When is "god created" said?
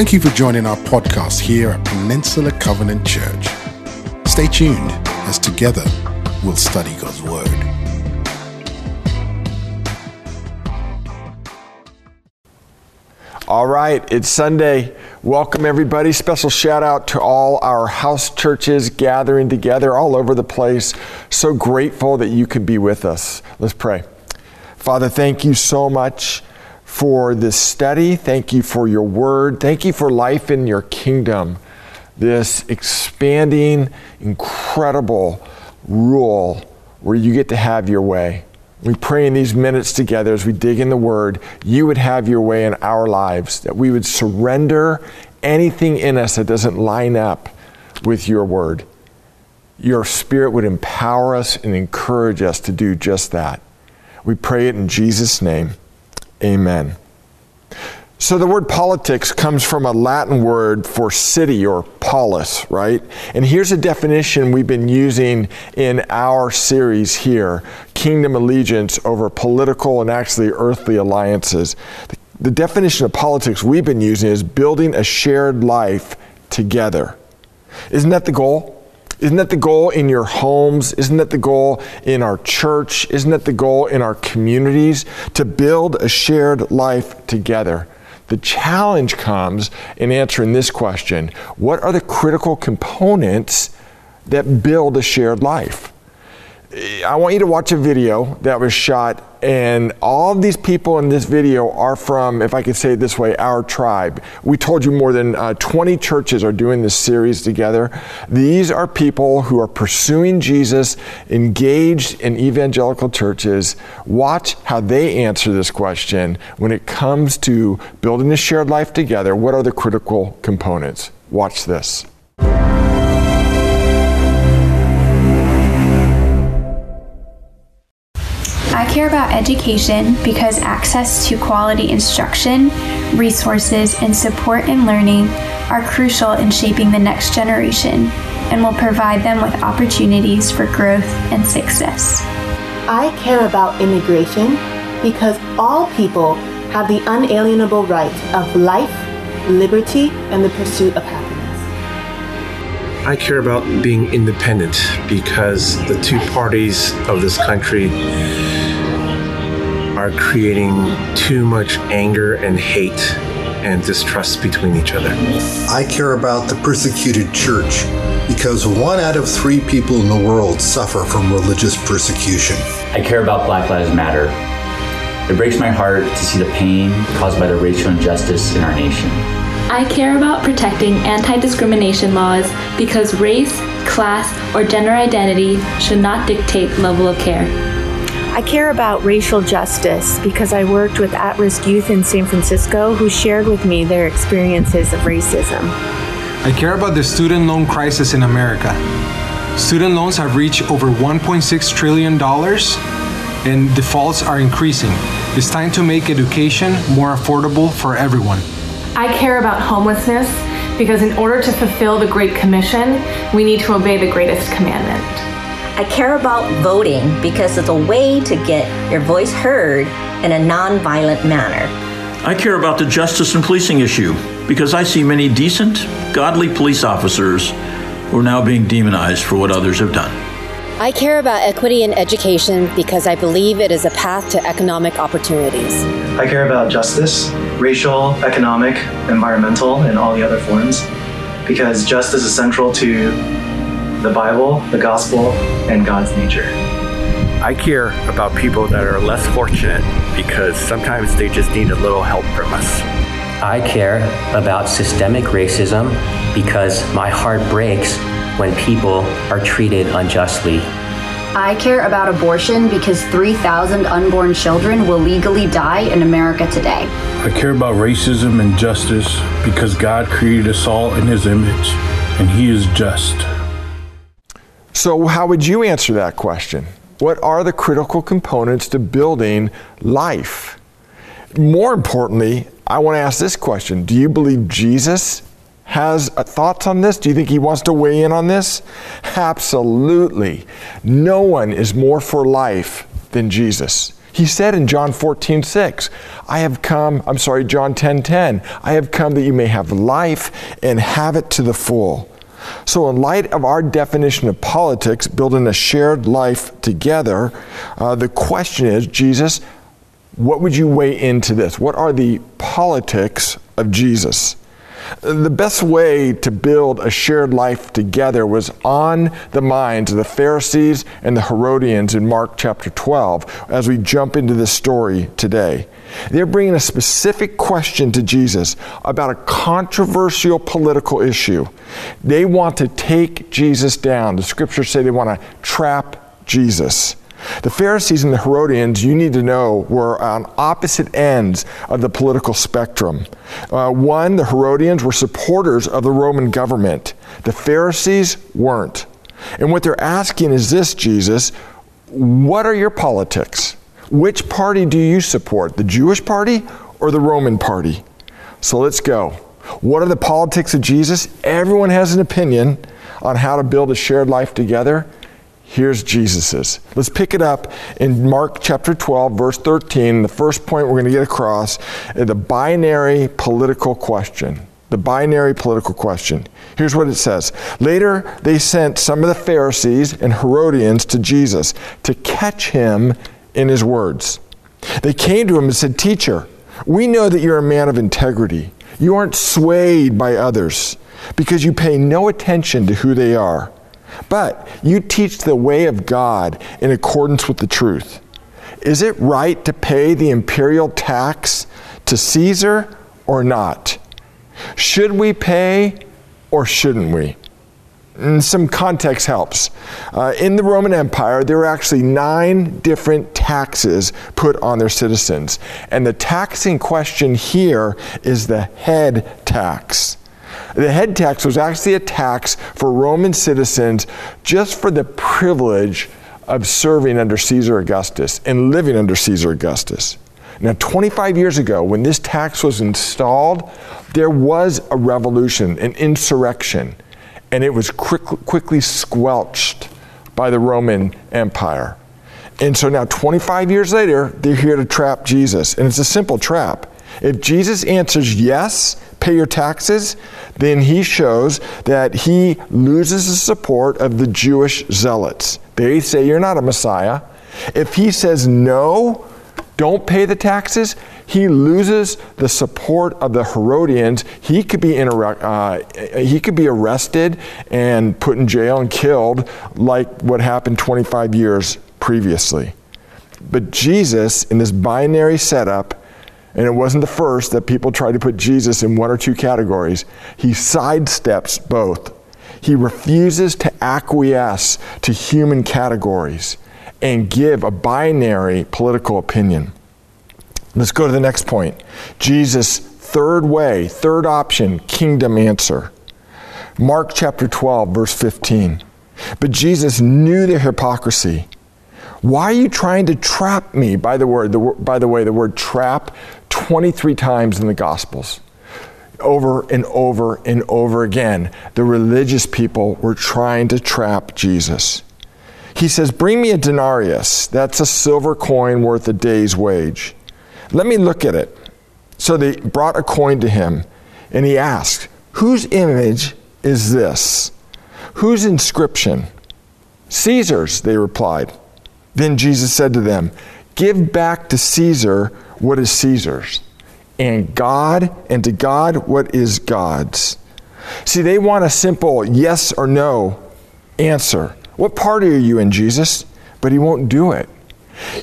269.74-270.48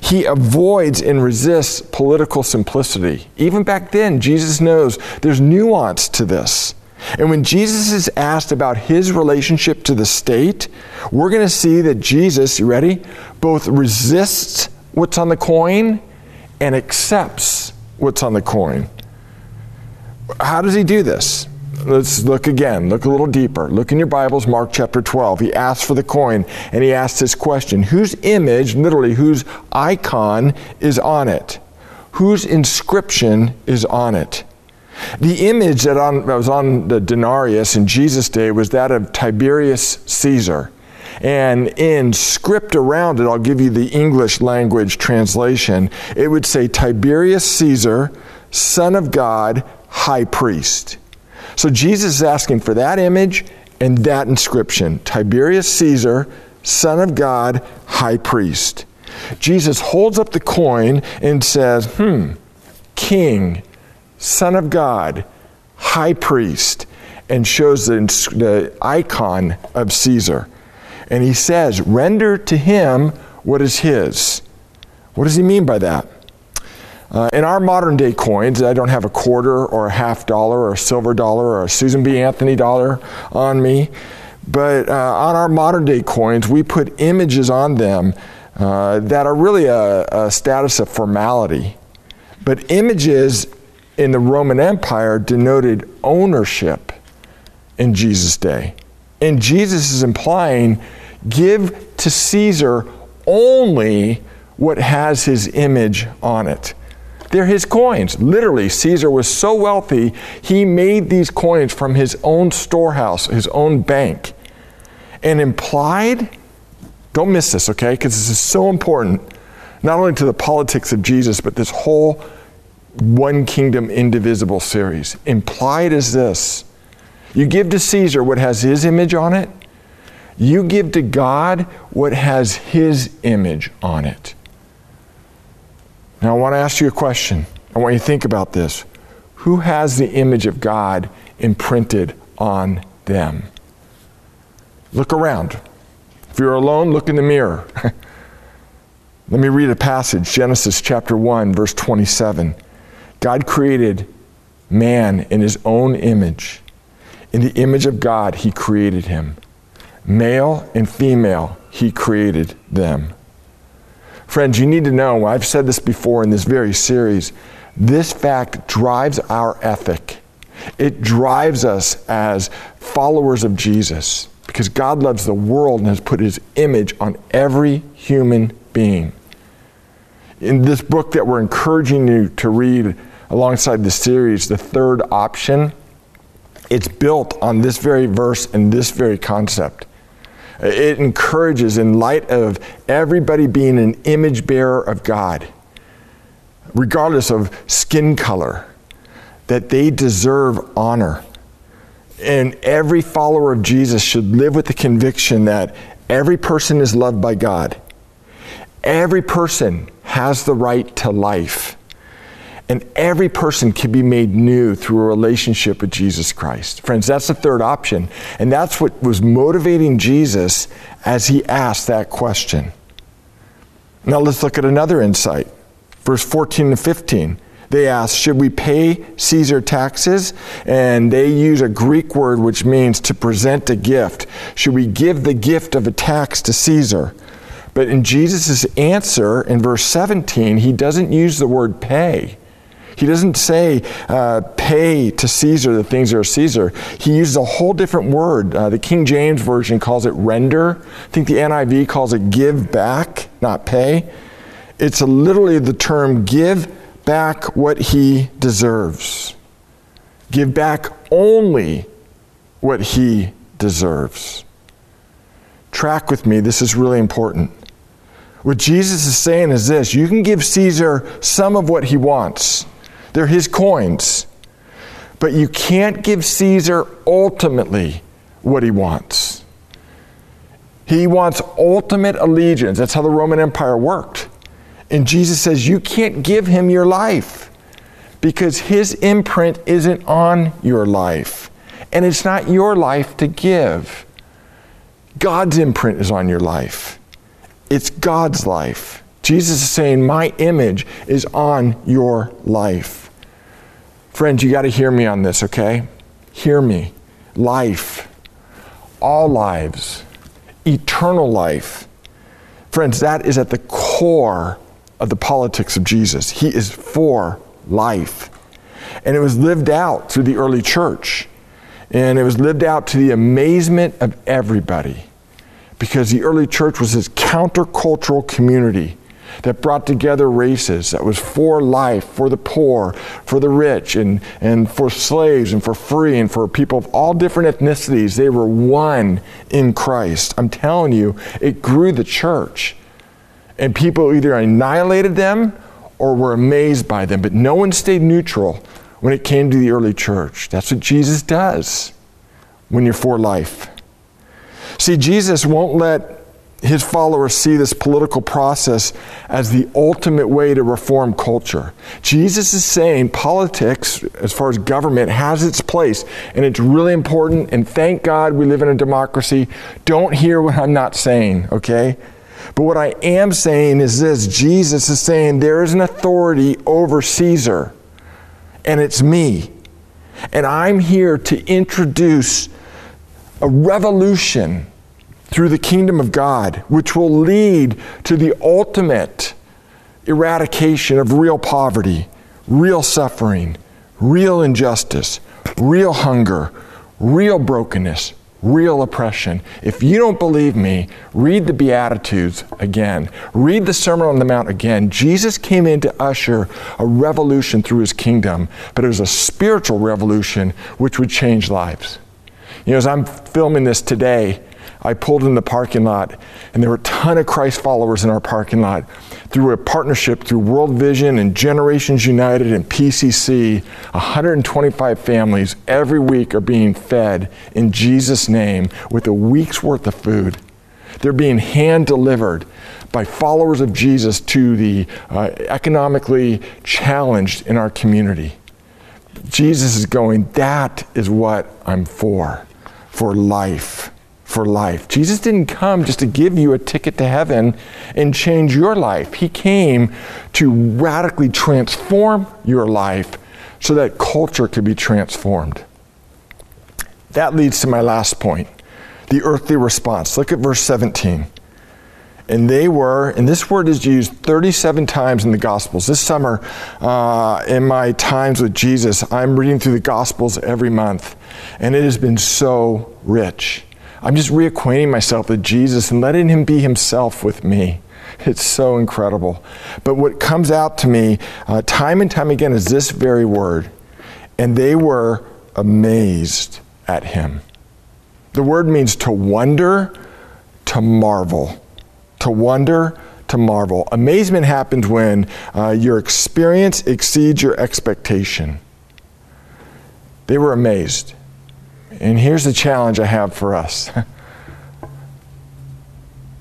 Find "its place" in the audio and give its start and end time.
365.43-366.03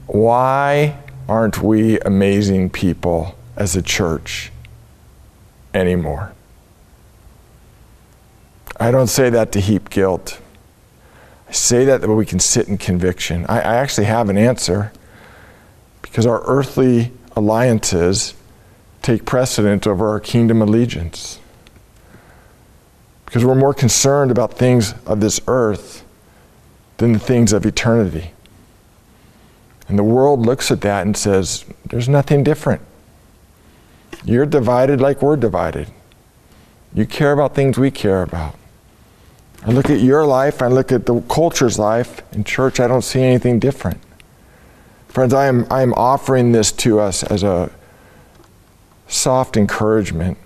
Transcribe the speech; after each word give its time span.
Why 0.06 0.98
aren't 1.28 1.62
we 1.62 1.98
amazing 2.00 2.70
people 2.70 3.34
as 3.56 3.74
a 3.74 3.82
church 3.82 4.52
anymore? 5.74 6.32
I 8.78 8.90
don't 8.90 9.08
say 9.08 9.30
that 9.30 9.52
to 9.52 9.60
heap 9.60 9.90
guilt. 9.90 10.40
I 11.48 11.52
say 11.52 11.84
that 11.86 12.02
that 12.02 12.12
we 12.12 12.26
can 12.26 12.38
sit 12.38 12.68
in 12.68 12.78
conviction. 12.78 13.46
I, 13.48 13.60
I 13.60 13.74
actually 13.76 14.06
have 14.06 14.28
an 14.28 14.36
answer 14.36 14.92
because 16.02 16.26
our 16.26 16.42
earthly 16.44 17.12
alliances 17.34 18.34
take 19.02 19.24
precedent 19.24 19.86
over 19.86 20.08
our 20.08 20.20
kingdom 20.20 20.60
allegiance 20.60 21.38
because 23.36 23.44
we're 23.44 23.54
more 23.54 23.74
concerned 23.74 24.30
about 24.30 24.54
things 24.54 24.94
of 25.04 25.20
this 25.20 25.42
earth 25.46 26.06
than 26.96 27.12
the 27.12 27.18
things 27.18 27.52
of 27.52 27.66
eternity. 27.66 28.30
And 29.88 29.98
the 29.98 30.02
world 30.02 30.40
looks 30.46 30.70
at 30.70 30.80
that 30.80 31.04
and 31.04 31.14
says, 31.14 31.66
there's 31.84 32.08
nothing 32.08 32.42
different. 32.42 32.80
You're 34.24 34.46
divided 34.46 35.02
like 35.02 35.20
we're 35.20 35.36
divided. 35.36 35.88
You 36.94 37.04
care 37.04 37.32
about 37.32 37.54
things 37.54 37.76
we 37.76 37.90
care 37.90 38.22
about. 38.22 38.54
I 39.66 39.70
look 39.70 39.90
at 39.90 40.00
your 40.00 40.24
life, 40.24 40.62
I 40.62 40.68
look 40.68 40.90
at 40.90 41.04
the 41.04 41.20
culture's 41.20 41.78
life. 41.78 42.22
In 42.32 42.42
church, 42.42 42.80
I 42.80 42.88
don't 42.88 43.02
see 43.02 43.20
anything 43.20 43.58
different. 43.58 44.00
Friends, 45.08 45.34
I 45.34 45.44
am, 45.44 45.66
I 45.70 45.82
am 45.82 45.92
offering 45.92 46.52
this 46.52 46.72
to 46.72 47.00
us 47.00 47.22
as 47.22 47.42
a 47.42 47.70
soft 49.08 49.58
encouragement, 49.58 50.38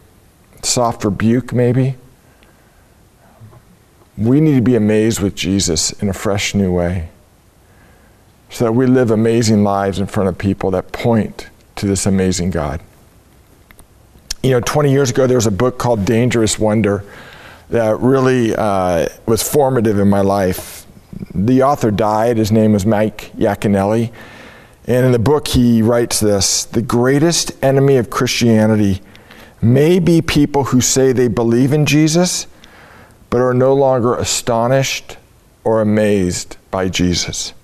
soft 0.65 1.05
rebuke, 1.05 1.53
maybe 1.53 1.95
we 4.21 4.39
need 4.39 4.55
to 4.55 4.61
be 4.61 4.77
amazed 4.77 5.21
with 5.21 5.35
Jesus 5.35 5.93
in 5.93 6.11
a 6.11 6.13
fresh 6.13 6.55
new 6.55 6.71
way 6.71 7.09
so 8.51 8.67
that 8.67 8.73
we 8.73 8.85
live 8.85 9.11
amazing 9.11 9.65
lives 9.65 9.99
in 9.99 10.07
front 10.07 10.29
of 10.29 10.37
people 10.37 10.71
that 10.73 10.93
point 10.93 11.49
to 11.77 11.87
this 11.87 12.05
amazing 12.05 12.51
God. 12.51 12.83
You 14.43 14.51
know, 14.51 14.61
20 14.61 14.91
years 14.91 15.11
ago, 15.11 15.27
there 15.27 15.39
was 15.39 15.47
a 15.47 15.51
book 15.51 15.79
called 15.79 16.05
Dangerous 16.05 16.59
Wonder 16.59 17.03
that 17.71 17.99
really 18.01 18.55
uh, 18.55 19.09
was 19.25 19.43
formative 19.43 19.99
in 19.99 20.09
my 20.09 20.21
life. 20.21 20.87
The 21.35 21.63
author 21.63 21.91
died. 21.91 22.37
His 22.37 22.53
name 22.53 22.73
was 22.73 22.85
Mike 22.85 23.33
Yaconelli. 23.37 24.13
And 24.87 25.07
in 25.07 25.13
the 25.13 25.19
book, 25.19 25.49
he 25.49 25.81
writes 25.81 26.21
this 26.21 26.67
The 26.67 26.83
greatest 26.83 27.53
enemy 27.65 27.97
of 27.97 28.11
Christianity 28.11 29.01
may 29.63 29.99
be 29.99 30.21
people 30.21 30.65
who 30.65 30.81
say 30.83 31.13
they 31.13 31.29
believe 31.29 31.73
in 31.73 31.87
Jesus 31.87 32.47
but 33.31 33.41
are 33.41 33.55
no 33.55 33.73
longer 33.73 34.17
astonished 34.17 35.17
or 35.63 35.81
amazed 35.81 36.57
by 36.71 36.89
Jesus. 36.89 37.55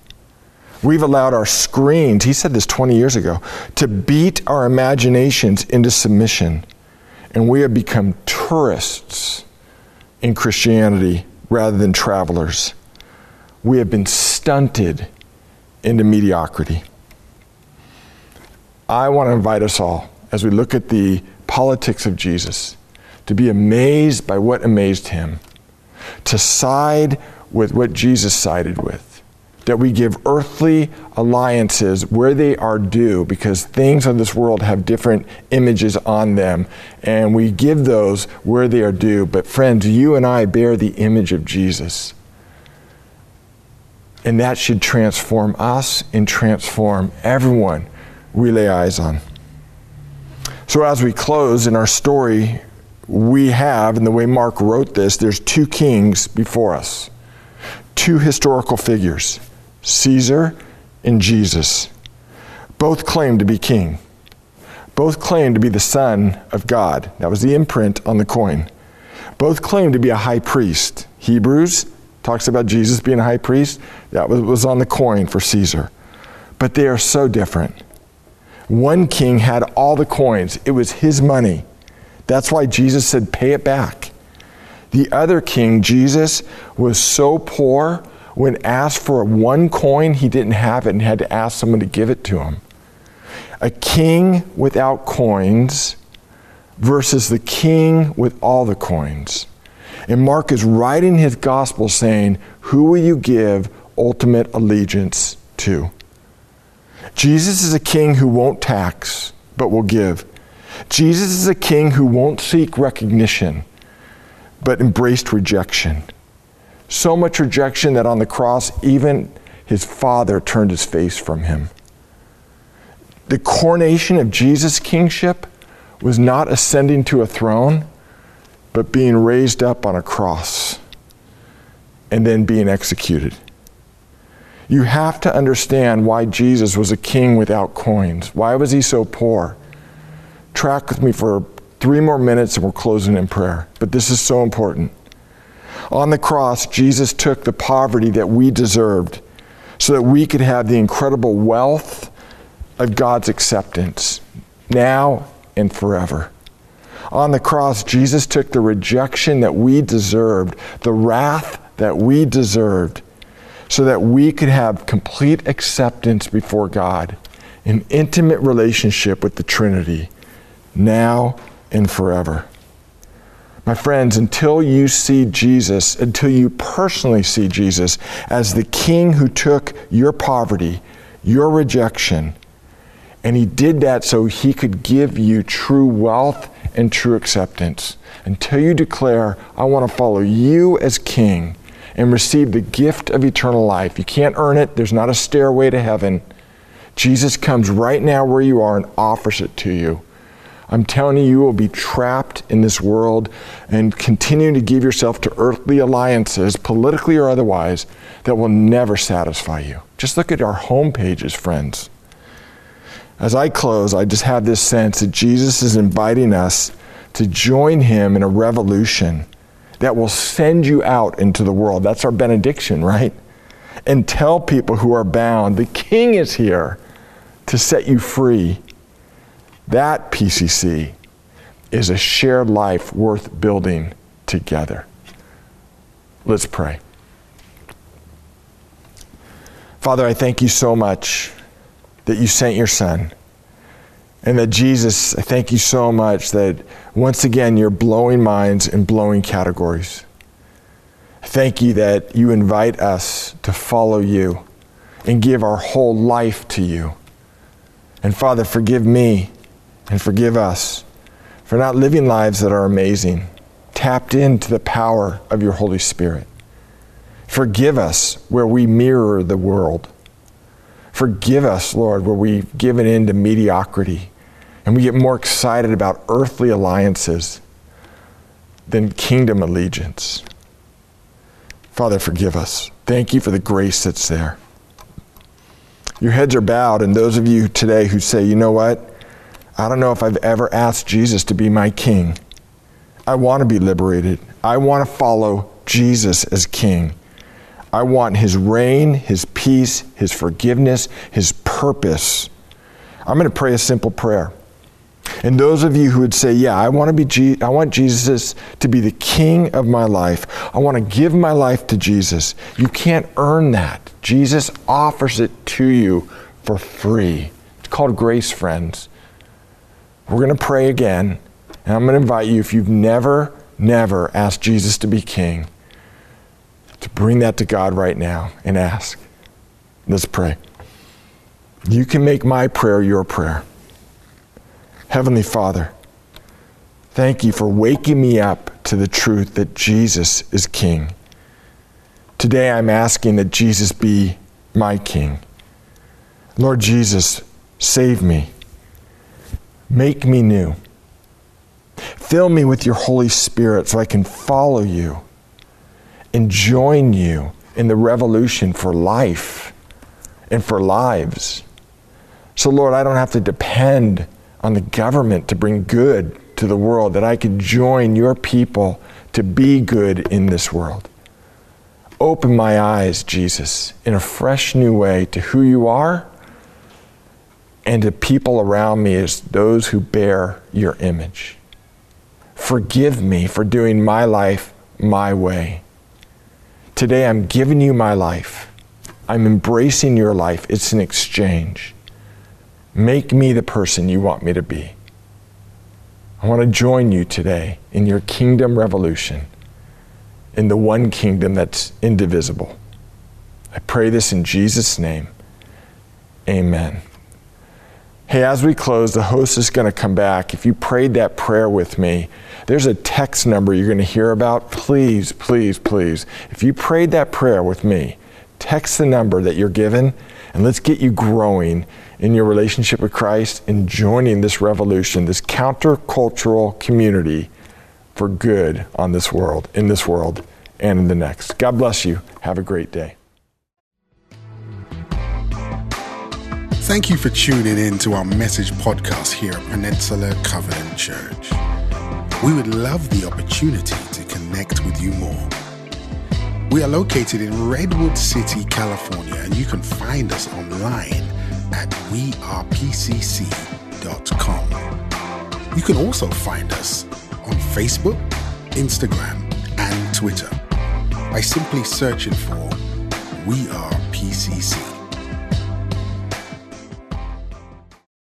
We've 0.82 1.02
allowed 1.02 1.34
our 1.34 1.46
screens, 1.46 2.24
he 2.24 2.32
said 2.32 2.52
this 2.52 2.66
20 2.66 2.96
years 2.96 3.16
ago, 3.16 3.40
to 3.74 3.88
beat 3.88 4.42
our 4.46 4.64
imaginations 4.64 5.64
into 5.64 5.90
submission. 5.90 6.64
And 7.32 7.48
we 7.48 7.60
have 7.62 7.74
become 7.74 8.14
tourists 8.26 9.44
in 10.22 10.34
Christianity 10.34 11.24
rather 11.50 11.76
than 11.76 11.92
travelers. 11.92 12.74
We 13.64 13.78
have 13.78 13.90
been 13.90 14.06
stunted 14.06 15.08
into 15.82 16.04
mediocrity. 16.04 16.82
I 18.88 19.08
want 19.08 19.28
to 19.28 19.32
invite 19.32 19.62
us 19.62 19.80
all, 19.80 20.08
as 20.30 20.44
we 20.44 20.50
look 20.50 20.74
at 20.74 20.88
the 20.88 21.22
politics 21.46 22.06
of 22.06 22.14
Jesus, 22.14 22.76
to 23.26 23.34
be 23.34 23.48
amazed 23.48 24.26
by 24.26 24.38
what 24.38 24.64
amazed 24.64 25.08
him 25.08 25.40
to 26.24 26.38
side 26.38 27.18
with 27.50 27.72
what 27.72 27.92
Jesus 27.92 28.34
sided 28.34 28.78
with, 28.78 29.22
that 29.64 29.78
we 29.78 29.92
give 29.92 30.16
earthly 30.26 30.90
alliances 31.16 32.10
where 32.10 32.34
they 32.34 32.56
are 32.56 32.78
due 32.78 33.24
because 33.24 33.64
things 33.64 34.06
of 34.06 34.18
this 34.18 34.34
world 34.34 34.62
have 34.62 34.84
different 34.84 35.26
images 35.50 35.96
on 35.98 36.34
them 36.34 36.66
and 37.02 37.34
we 37.34 37.50
give 37.50 37.84
those 37.84 38.24
where 38.44 38.68
they 38.68 38.82
are 38.82 38.92
due. 38.92 39.26
But, 39.26 39.46
friends, 39.46 39.86
you 39.86 40.14
and 40.14 40.26
I 40.26 40.44
bear 40.44 40.76
the 40.76 40.94
image 40.94 41.32
of 41.32 41.44
Jesus. 41.44 42.14
And 44.24 44.40
that 44.40 44.58
should 44.58 44.82
transform 44.82 45.54
us 45.58 46.02
and 46.12 46.26
transform 46.26 47.12
everyone 47.22 47.86
we 48.34 48.50
lay 48.50 48.68
eyes 48.68 48.98
on. 48.98 49.20
So, 50.66 50.82
as 50.82 51.02
we 51.02 51.12
close 51.12 51.68
in 51.68 51.76
our 51.76 51.86
story, 51.86 52.60
we 53.08 53.48
have, 53.48 53.96
in 53.96 54.04
the 54.04 54.10
way 54.10 54.26
Mark 54.26 54.60
wrote 54.60 54.94
this, 54.94 55.16
there's 55.16 55.40
two 55.40 55.66
kings 55.66 56.26
before 56.26 56.74
us, 56.74 57.10
two 57.94 58.18
historical 58.18 58.76
figures 58.76 59.40
Caesar 59.82 60.56
and 61.04 61.20
Jesus. 61.20 61.88
Both 62.78 63.06
claim 63.06 63.38
to 63.38 63.44
be 63.44 63.58
king. 63.58 63.98
Both 64.96 65.20
claim 65.20 65.54
to 65.54 65.60
be 65.60 65.68
the 65.68 65.80
Son 65.80 66.40
of 66.52 66.66
God. 66.66 67.10
That 67.20 67.30
was 67.30 67.42
the 67.42 67.54
imprint 67.54 68.04
on 68.06 68.18
the 68.18 68.24
coin. 68.24 68.70
Both 69.38 69.62
claim 69.62 69.92
to 69.92 69.98
be 69.98 70.08
a 70.08 70.16
high 70.16 70.40
priest. 70.40 71.06
Hebrews 71.18 71.86
talks 72.22 72.48
about 72.48 72.66
Jesus 72.66 73.00
being 73.00 73.20
a 73.20 73.24
high 73.24 73.36
priest. 73.36 73.80
That 74.10 74.28
was, 74.28 74.40
was 74.40 74.64
on 74.64 74.78
the 74.78 74.86
coin 74.86 75.26
for 75.26 75.38
Caesar. 75.38 75.90
But 76.58 76.74
they 76.74 76.88
are 76.88 76.98
so 76.98 77.28
different. 77.28 77.74
One 78.68 79.06
king 79.06 79.38
had 79.38 79.62
all 79.74 79.94
the 79.94 80.06
coins, 80.06 80.58
it 80.64 80.72
was 80.72 80.90
his 80.90 81.22
money. 81.22 81.64
That's 82.26 82.50
why 82.50 82.66
Jesus 82.66 83.06
said, 83.06 83.32
pay 83.32 83.52
it 83.52 83.64
back. 83.64 84.10
The 84.90 85.10
other 85.12 85.40
king, 85.40 85.82
Jesus, 85.82 86.42
was 86.76 86.98
so 86.98 87.38
poor, 87.38 88.02
when 88.34 88.64
asked 88.64 89.02
for 89.02 89.24
one 89.24 89.68
coin, 89.68 90.14
he 90.14 90.28
didn't 90.28 90.52
have 90.52 90.86
it 90.86 90.90
and 90.90 91.02
had 91.02 91.18
to 91.20 91.32
ask 91.32 91.58
someone 91.58 91.80
to 91.80 91.86
give 91.86 92.10
it 92.10 92.24
to 92.24 92.40
him. 92.40 92.58
A 93.60 93.70
king 93.70 94.42
without 94.56 95.06
coins 95.06 95.96
versus 96.78 97.28
the 97.28 97.38
king 97.38 98.14
with 98.14 98.38
all 98.42 98.64
the 98.64 98.74
coins. 98.74 99.46
And 100.08 100.22
Mark 100.22 100.52
is 100.52 100.64
writing 100.64 101.16
his 101.16 101.36
gospel 101.36 101.88
saying, 101.88 102.38
Who 102.60 102.84
will 102.84 102.98
you 102.98 103.16
give 103.16 103.70
ultimate 103.96 104.52
allegiance 104.54 105.36
to? 105.58 105.90
Jesus 107.14 107.62
is 107.62 107.72
a 107.72 107.80
king 107.80 108.16
who 108.16 108.28
won't 108.28 108.60
tax, 108.60 109.32
but 109.56 109.68
will 109.68 109.82
give. 109.82 110.24
Jesus 110.88 111.30
is 111.30 111.48
a 111.48 111.54
king 111.54 111.92
who 111.92 112.04
won't 112.04 112.40
seek 112.40 112.78
recognition, 112.78 113.64
but 114.62 114.80
embraced 114.80 115.32
rejection. 115.32 116.02
So 116.88 117.16
much 117.16 117.40
rejection 117.40 117.94
that 117.94 118.06
on 118.06 118.18
the 118.18 118.26
cross, 118.26 118.72
even 118.84 119.32
his 119.64 119.84
father 119.84 120.40
turned 120.40 120.70
his 120.70 120.84
face 120.84 121.18
from 121.18 121.42
him. 121.42 121.70
The 123.28 123.38
coronation 123.38 124.18
of 124.18 124.30
Jesus' 124.30 124.78
kingship 124.78 125.46
was 126.00 126.18
not 126.18 126.50
ascending 126.50 127.04
to 127.04 127.22
a 127.22 127.26
throne, 127.26 127.86
but 128.72 128.92
being 128.92 129.16
raised 129.16 129.62
up 129.62 129.84
on 129.84 129.96
a 129.96 130.02
cross 130.02 130.78
and 132.10 132.26
then 132.26 132.44
being 132.44 132.68
executed. 132.68 133.34
You 134.68 134.82
have 134.82 135.20
to 135.22 135.34
understand 135.34 136.06
why 136.06 136.24
Jesus 136.24 136.76
was 136.76 136.92
a 136.92 136.96
king 136.96 137.36
without 137.36 137.74
coins. 137.74 138.34
Why 138.34 138.54
was 138.56 138.70
he 138.72 138.82
so 138.82 139.04
poor? 139.04 139.56
Track 140.56 140.88
with 140.88 141.02
me 141.02 141.12
for 141.12 141.44
three 141.80 142.00
more 142.00 142.18
minutes 142.18 142.56
and 142.56 142.64
we're 142.64 142.72
closing 142.72 143.14
in 143.18 143.28
prayer. 143.28 143.68
But 143.78 143.92
this 143.92 144.08
is 144.08 144.20
so 144.20 144.42
important. 144.42 144.90
On 145.90 146.08
the 146.08 146.16
cross, 146.16 146.66
Jesus 146.66 147.12
took 147.12 147.44
the 147.44 147.52
poverty 147.52 148.08
that 148.12 148.26
we 148.26 148.50
deserved 148.50 149.20
so 149.78 149.92
that 149.92 150.00
we 150.00 150.26
could 150.26 150.40
have 150.40 150.66
the 150.66 150.78
incredible 150.78 151.34
wealth 151.34 152.10
of 152.78 152.94
God's 152.94 153.28
acceptance 153.28 154.22
now 154.70 155.28
and 155.56 155.70
forever. 155.70 156.32
On 157.12 157.32
the 157.32 157.38
cross, 157.38 157.84
Jesus 157.84 158.26
took 158.26 158.50
the 158.50 158.60
rejection 158.60 159.40
that 159.40 159.54
we 159.54 159.82
deserved, 159.82 160.58
the 160.80 160.92
wrath 160.92 161.60
that 161.76 161.98
we 161.98 162.24
deserved, 162.24 163.02
so 163.68 163.84
that 163.84 164.00
we 164.00 164.32
could 164.32 164.48
have 164.48 164.86
complete 164.86 165.46
acceptance 165.46 166.26
before 166.26 166.68
God, 166.68 167.18
an 167.66 167.84
intimate 167.90 168.40
relationship 168.40 169.22
with 169.22 169.36
the 169.36 169.42
Trinity, 169.42 170.08
now 170.76 171.36
and 171.70 171.90
forever. 171.90 172.46
My 173.66 173.74
friends, 173.74 174.16
until 174.16 174.62
you 174.62 174.86
see 174.86 175.24
Jesus, 175.24 175.96
until 175.96 176.30
you 176.30 176.50
personally 176.50 177.24
see 177.24 177.48
Jesus 177.48 177.98
as 178.28 178.54
the 178.54 178.62
King 178.62 179.14
who 179.14 179.26
took 179.26 179.74
your 179.90 180.12
poverty, 180.12 180.80
your 181.24 181.50
rejection, 181.50 182.34
and 183.24 183.36
he 183.36 183.44
did 183.44 183.80
that 183.80 184.04
so 184.04 184.26
he 184.26 184.54
could 184.54 184.84
give 184.84 185.18
you 185.18 185.42
true 185.42 185.86
wealth 185.86 186.48
and 186.76 186.92
true 186.92 187.16
acceptance. 187.16 187.96
Until 188.24 188.60
you 188.60 188.72
declare, 188.72 189.36
I 189.56 189.64
want 189.64 189.90
to 189.90 189.96
follow 189.96 190.20
you 190.20 190.78
as 190.78 190.98
King 190.98 191.56
and 191.96 192.12
receive 192.12 192.52
the 192.52 192.60
gift 192.60 193.10
of 193.10 193.24
eternal 193.24 193.66
life. 193.66 193.98
You 193.98 194.04
can't 194.04 194.36
earn 194.38 194.56
it, 194.58 194.76
there's 194.76 194.92
not 194.92 195.08
a 195.08 195.14
stairway 195.14 195.70
to 195.70 195.82
heaven. 195.82 196.22
Jesus 196.94 197.36
comes 197.36 197.68
right 197.68 198.00
now 198.00 198.24
where 198.24 198.42
you 198.42 198.60
are 198.60 198.76
and 198.76 198.86
offers 198.96 199.40
it 199.40 199.56
to 199.56 199.72
you. 199.72 200.02
I'm 200.68 200.84
telling 200.84 201.16
you, 201.16 201.24
you 201.24 201.40
will 201.40 201.52
be 201.52 201.68
trapped 201.68 202.42
in 202.48 202.60
this 202.60 202.80
world 202.80 203.28
and 203.68 203.96
continue 203.96 204.52
to 204.52 204.60
give 204.60 204.82
yourself 204.82 205.20
to 205.22 205.32
earthly 205.36 205.78
alliances, 205.78 206.56
politically 206.56 207.16
or 207.16 207.28
otherwise, 207.28 207.86
that 208.24 208.34
will 208.34 208.48
never 208.48 208.96
satisfy 208.96 209.60
you. 209.60 209.80
Just 209.96 210.16
look 210.16 210.32
at 210.32 210.42
our 210.42 210.54
home 210.54 210.92
pages, 210.92 211.34
friends. 211.34 211.88
As 213.18 213.34
I 213.34 213.48
close, 213.48 213.94
I 213.94 214.04
just 214.04 214.24
have 214.24 214.44
this 214.44 214.60
sense 214.60 215.00
that 215.00 215.12
Jesus 215.12 215.62
is 215.62 215.76
inviting 215.76 216.34
us 216.34 216.72
to 217.14 217.26
join 217.26 217.80
him 217.80 218.16
in 218.16 218.22
a 218.22 218.28
revolution 218.28 219.24
that 219.78 219.94
will 219.94 220.08
send 220.08 220.66
you 220.66 220.82
out 220.82 221.18
into 221.18 221.44
the 221.44 221.52
world. 221.52 221.82
That's 221.82 222.04
our 222.04 222.10
benediction, 222.10 222.84
right? 222.84 223.12
And 223.86 224.06
tell 224.06 224.40
people 224.40 224.76
who 224.76 224.92
are 224.92 225.04
bound, 225.04 225.56
the 225.56 225.66
king 225.66 226.14
is 226.14 226.34
here 226.34 226.78
to 227.46 227.56
set 227.56 227.86
you 227.86 227.98
free 227.98 228.58
that 229.68 230.12
PCC 230.12 230.92
is 231.70 231.90
a 231.90 231.96
shared 231.96 232.48
life 232.48 232.92
worth 232.92 233.40
building 233.40 233.92
together. 234.26 234.86
Let's 236.24 236.46
pray. 236.46 236.78
Father, 239.80 240.06
I 240.06 240.14
thank 240.14 240.42
you 240.42 240.48
so 240.48 240.74
much 240.74 241.32
that 242.06 242.18
you 242.18 242.26
sent 242.26 242.56
your 242.56 242.66
son. 242.66 243.12
And 244.22 244.38
that 244.40 244.48
Jesus, 244.48 245.14
I 245.16 245.22
thank 245.22 245.52
you 245.52 245.58
so 245.58 245.92
much 245.92 246.32
that 246.32 246.56
once 246.96 247.22
again 247.22 247.56
you're 247.56 247.70
blowing 247.70 248.22
minds 248.22 248.66
and 248.66 248.84
blowing 248.84 249.22
categories. 249.22 250.04
Thank 251.22 251.62
you 251.62 251.74
that 251.74 252.16
you 252.16 252.30
invite 252.30 252.80
us 252.80 253.36
to 253.42 253.52
follow 253.52 253.98
you 253.98 254.44
and 255.04 255.22
give 255.22 255.44
our 255.44 255.56
whole 255.56 255.94
life 255.94 256.48
to 256.48 256.62
you. 256.62 256.94
And 258.02 258.16
Father, 258.16 258.44
forgive 258.44 258.84
me 258.84 259.30
and 259.90 260.00
forgive 260.00 260.36
us 260.36 260.84
for 261.44 261.56
not 261.58 261.76
living 261.76 262.06
lives 262.06 262.40
that 262.40 262.52
are 262.52 262.64
amazing, 262.64 263.26
tapped 263.74 264.14
into 264.14 264.50
the 264.50 264.60
power 264.60 265.20
of 265.30 265.42
your 265.42 265.52
Holy 265.52 265.78
Spirit. 265.78 266.26
Forgive 267.28 267.78
us 267.78 268.14
where 268.28 268.46
we 268.46 268.66
mirror 268.66 269.22
the 269.22 269.36
world. 269.36 269.88
Forgive 270.92 271.44
us, 271.44 271.74
Lord, 271.74 272.04
where 272.04 272.14
we've 272.14 272.56
given 272.56 272.86
in 272.86 273.06
to 273.06 273.12
mediocrity 273.12 274.10
and 274.66 274.74
we 274.74 274.82
get 274.82 274.94
more 274.94 275.14
excited 275.14 275.70
about 275.70 276.04
earthly 276.08 276.48
alliances 276.48 277.40
than 278.66 278.90
kingdom 278.90 279.40
allegiance. 279.40 280.24
Father, 281.70 282.00
forgive 282.00 282.34
us. 282.34 282.70
Thank 282.84 283.14
you 283.14 283.20
for 283.20 283.30
the 283.30 283.38
grace 283.38 283.84
that's 283.84 284.08
there. 284.08 284.38
Your 286.00 286.12
heads 286.12 286.34
are 286.34 286.40
bowed, 286.40 286.82
and 286.82 286.94
those 286.96 287.16
of 287.16 287.28
you 287.28 287.46
today 287.46 287.86
who 287.86 288.00
say, 288.00 288.24
you 288.24 288.34
know 288.34 288.50
what? 288.50 288.95
I 289.58 289.68
don't 289.68 289.80
know 289.80 289.92
if 289.92 290.02
I've 290.02 290.18
ever 290.18 290.52
asked 290.52 290.86
Jesus 290.86 291.24
to 291.24 291.34
be 291.34 291.48
my 291.48 291.70
king. 291.70 292.18
I 293.06 293.14
want 293.14 293.40
to 293.40 293.46
be 293.46 293.58
liberated. 293.58 294.18
I 294.44 294.58
want 294.58 294.86
to 294.86 294.94
follow 294.94 295.50
Jesus 295.64 296.24
as 296.24 296.46
king. 296.46 296.92
I 297.72 297.82
want 297.82 298.16
his 298.16 298.36
reign, 298.36 298.94
his 298.94 299.24
peace, 299.26 299.84
his 299.94 300.12
forgiveness, 300.12 300.88
his 301.10 301.32
purpose. 301.32 302.28
I'm 303.06 303.18
going 303.18 303.30
to 303.30 303.34
pray 303.34 303.54
a 303.54 303.58
simple 303.58 303.90
prayer. 303.90 304.32
And 305.22 305.38
those 305.38 305.62
of 305.62 305.76
you 305.76 305.92
who 305.92 306.00
would 306.00 306.14
say, 306.14 306.32
"Yeah, 306.32 306.56
I 306.56 306.68
want 306.68 306.88
to 306.88 306.92
be 306.92 307.04
Je- 307.04 307.40
I 307.40 307.48
want 307.48 307.70
Jesus 307.70 308.34
to 308.58 308.68
be 308.68 308.80
the 308.80 308.90
king 308.90 309.54
of 309.54 309.66
my 309.66 309.84
life. 309.84 310.26
I 310.52 310.58
want 310.58 310.76
to 310.76 310.80
give 310.80 311.14
my 311.14 311.30
life 311.30 311.66
to 311.68 311.76
Jesus." 311.76 312.34
You 312.56 312.66
can't 312.68 313.06
earn 313.16 313.52
that. 313.52 313.90
Jesus 314.02 314.50
offers 314.66 315.20
it 315.20 315.30
to 315.46 315.64
you 315.64 316.08
for 316.42 316.58
free. 316.58 317.30
It's 317.60 317.68
called 317.68 317.96
grace, 317.96 318.30
friends. 318.30 318.88
We're 320.08 320.24
going 320.24 320.36
to 320.36 320.44
pray 320.44 320.68
again. 320.68 321.18
And 321.64 321.74
I'm 321.74 321.84
going 321.84 321.94
to 321.94 322.00
invite 322.00 322.28
you, 322.28 322.38
if 322.38 322.54
you've 322.54 322.68
never, 322.68 323.32
never 323.58 324.10
asked 324.14 324.40
Jesus 324.40 324.78
to 324.78 324.86
be 324.86 325.00
king, 325.02 325.46
to 326.80 326.88
bring 326.90 327.18
that 327.18 327.36
to 327.38 327.44
God 327.44 327.74
right 327.74 327.96
now 327.96 328.30
and 328.44 328.56
ask. 328.56 328.98
Let's 329.88 330.04
pray. 330.04 330.36
You 331.68 331.84
can 331.84 332.04
make 332.04 332.24
my 332.24 332.46
prayer 332.46 332.82
your 332.82 333.02
prayer. 333.02 333.42
Heavenly 334.88 335.24
Father, 335.24 335.72
thank 336.90 337.24
you 337.24 337.32
for 337.32 337.48
waking 337.48 338.00
me 338.00 338.20
up 338.20 338.62
to 338.64 338.76
the 338.76 338.86
truth 338.86 339.34
that 339.34 339.54
Jesus 339.54 340.32
is 340.32 340.46
King. 340.46 340.92
Today 342.18 342.50
I'm 342.52 342.70
asking 342.70 343.16
that 343.16 343.30
Jesus 343.30 343.72
be 343.72 344.18
my 344.54 344.78
King. 344.78 345.18
Lord 346.38 346.60
Jesus, 346.60 347.22
save 347.58 348.02
me. 348.02 348.30
Make 349.68 350.04
me 350.04 350.22
new. 350.22 350.54
Fill 351.76 352.28
me 352.28 352.44
with 352.44 352.64
your 352.64 352.74
Holy 352.74 353.08
Spirit 353.08 353.68
so 353.68 353.78
I 353.78 353.84
can 353.84 354.04
follow 354.04 354.62
you 354.62 355.00
and 356.14 356.30
join 356.30 356.92
you 356.92 357.32
in 357.56 357.68
the 357.68 357.76
revolution 357.76 358.52
for 358.52 358.72
life 358.72 359.52
and 360.30 360.44
for 360.44 360.60
lives. 360.60 361.42
So, 362.34 362.50
Lord, 362.50 362.74
I 362.74 362.84
don't 362.84 362.96
have 362.96 363.12
to 363.12 363.20
depend 363.20 364.06
on 364.40 364.54
the 364.54 364.60
government 364.60 365.28
to 365.28 365.34
bring 365.34 365.64
good 365.64 366.18
to 366.36 366.46
the 366.46 366.56
world, 366.56 366.92
that 366.92 367.04
I 367.04 367.16
could 367.16 367.38
join 367.38 367.96
your 367.96 368.14
people 368.14 368.80
to 369.12 369.22
be 369.22 369.60
good 369.60 370.06
in 370.12 370.26
this 370.26 370.52
world. 370.52 370.88
Open 371.98 372.36
my 372.36 372.60
eyes, 372.60 373.02
Jesus, 373.02 373.72
in 373.86 373.94
a 373.94 374.00
fresh 374.00 374.54
new 374.54 374.76
way 374.76 375.06
to 375.06 375.20
who 375.20 375.40
you 375.40 375.66
are 375.66 376.06
and 377.66 377.82
to 377.82 377.90
people 377.90 378.40
around 378.40 378.84
me 378.84 378.94
as 378.94 379.20
those 379.20 379.68
who 379.68 379.80
bear 379.80 380.40
your 380.52 380.76
image. 380.76 381.36
Forgive 382.36 383.02
me 383.02 383.26
for 383.26 383.42
doing 383.44 383.84
my 383.84 384.04
life 384.04 384.54
my 384.78 385.12
way. 385.12 385.62
Today 386.76 387.06
I'm 387.06 387.26
giving 387.26 387.60
you 387.60 387.74
my 387.74 387.92
life. 387.92 388.52
I'm 389.08 389.26
embracing 389.26 389.96
your 389.96 390.14
life. 390.14 390.46
It's 390.48 390.72
an 390.72 390.80
exchange. 390.80 391.74
Make 392.72 393.12
me 393.12 393.32
the 393.32 393.42
person 393.42 393.88
you 393.88 394.00
want 394.00 394.22
me 394.22 394.32
to 394.32 394.42
be. 394.42 394.72
I 396.22 396.28
want 396.28 396.42
to 396.42 396.46
join 396.46 396.92
you 396.92 397.04
today 397.04 397.58
in 397.72 397.86
your 397.86 398.00
kingdom 398.00 398.58
revolution, 398.58 399.26
in 400.34 400.48
the 400.48 400.56
one 400.56 400.90
kingdom 400.90 401.34
that's 401.34 401.72
indivisible. 401.82 402.56
I 403.52 403.58
pray 403.60 403.90
this 403.90 404.12
in 404.12 404.22
Jesus' 404.22 404.78
name. 404.78 405.08
Amen. 406.28 406.82
Hey, 408.08 408.22
as 408.22 408.44
we 408.44 408.54
close, 408.54 408.94
the 408.94 409.02
host 409.02 409.36
is 409.36 409.50
going 409.50 409.64
to 409.64 409.72
come 409.72 409.96
back. 409.96 410.32
If 410.32 410.46
you 410.46 410.54
prayed 410.54 410.94
that 410.94 411.16
prayer 411.16 411.50
with 411.50 411.76
me, 411.76 412.08
there's 412.46 412.66
a 412.66 412.74
text 412.74 413.26
number 413.26 413.52
you're 413.52 413.66
going 413.66 413.78
to 413.78 413.84
hear 413.84 414.12
about. 414.12 414.52
Please, 414.52 415.10
please, 415.10 415.58
please, 415.58 416.06
if 416.30 416.40
you 416.40 416.54
prayed 416.54 416.92
that 416.92 417.10
prayer 417.10 417.42
with 417.42 417.64
me, 417.64 417.96
text 418.38 418.78
the 418.78 418.86
number 418.86 419.20
that 419.22 419.34
you're 419.34 419.48
given 419.48 419.92
and 420.32 420.44
let's 420.44 420.60
get 420.60 420.78
you 420.78 420.92
growing 420.92 421.66
in 421.98 422.14
your 422.14 422.26
relationship 422.26 422.78
with 422.78 422.92
Christ 422.92 423.42
and 423.48 423.68
joining 423.68 424.20
this 424.20 424.40
revolution, 424.40 425.06
this 425.06 425.20
countercultural 425.20 426.60
community 426.60 427.28
for 427.96 428.08
good 428.08 428.66
on 428.76 428.92
this 428.92 429.12
world, 429.12 429.48
in 429.52 429.66
this 429.66 429.88
world, 429.88 430.24
and 430.60 430.78
in 430.78 430.88
the 430.88 430.94
next. 430.94 431.38
God 431.38 431.58
bless 431.58 431.84
you. 431.84 432.02
Have 432.20 432.38
a 432.38 432.42
great 432.42 432.70
day. 432.70 432.95
Thank 436.66 436.90
you 436.90 436.96
for 436.96 437.10
tuning 437.10 437.58
in 437.58 437.78
to 437.78 437.92
our 437.92 438.04
message 438.04 438.50
podcast 438.50 439.12
here 439.12 439.34
at 439.34 439.50
Peninsula 439.50 440.12
Covenant 440.24 440.76
Church. 440.76 441.30
We 442.24 442.32
would 442.34 442.48
love 442.48 442.90
the 442.90 443.06
opportunity 443.06 443.76
to 443.92 444.02
connect 444.12 444.64
with 444.64 444.82
you 444.82 444.90
more. 444.94 445.28
We 446.50 446.64
are 446.64 446.68
located 446.68 447.20
in 447.20 447.48
Redwood 447.48 447.96
City, 447.96 448.44
California, 448.46 449.14
and 449.14 449.36
you 449.36 449.44
can 449.44 449.62
find 449.62 450.12
us 450.12 450.26
online 450.34 451.04
at 451.52 451.70
wearepcc.com. 451.92 452.76
You 455.56 455.62
can 455.62 455.76
also 455.76 456.08
find 456.08 456.52
us 456.54 456.82
on 457.26 457.34
Facebook, 457.54 457.96
Instagram, 458.56 459.32
and 459.56 459.94
Twitter 459.94 460.30
by 461.12 461.20
simply 461.20 461.62
searching 461.62 462.14
for 462.14 462.50
We 463.24 463.48
Are 463.50 463.70
PCC. 463.92 464.75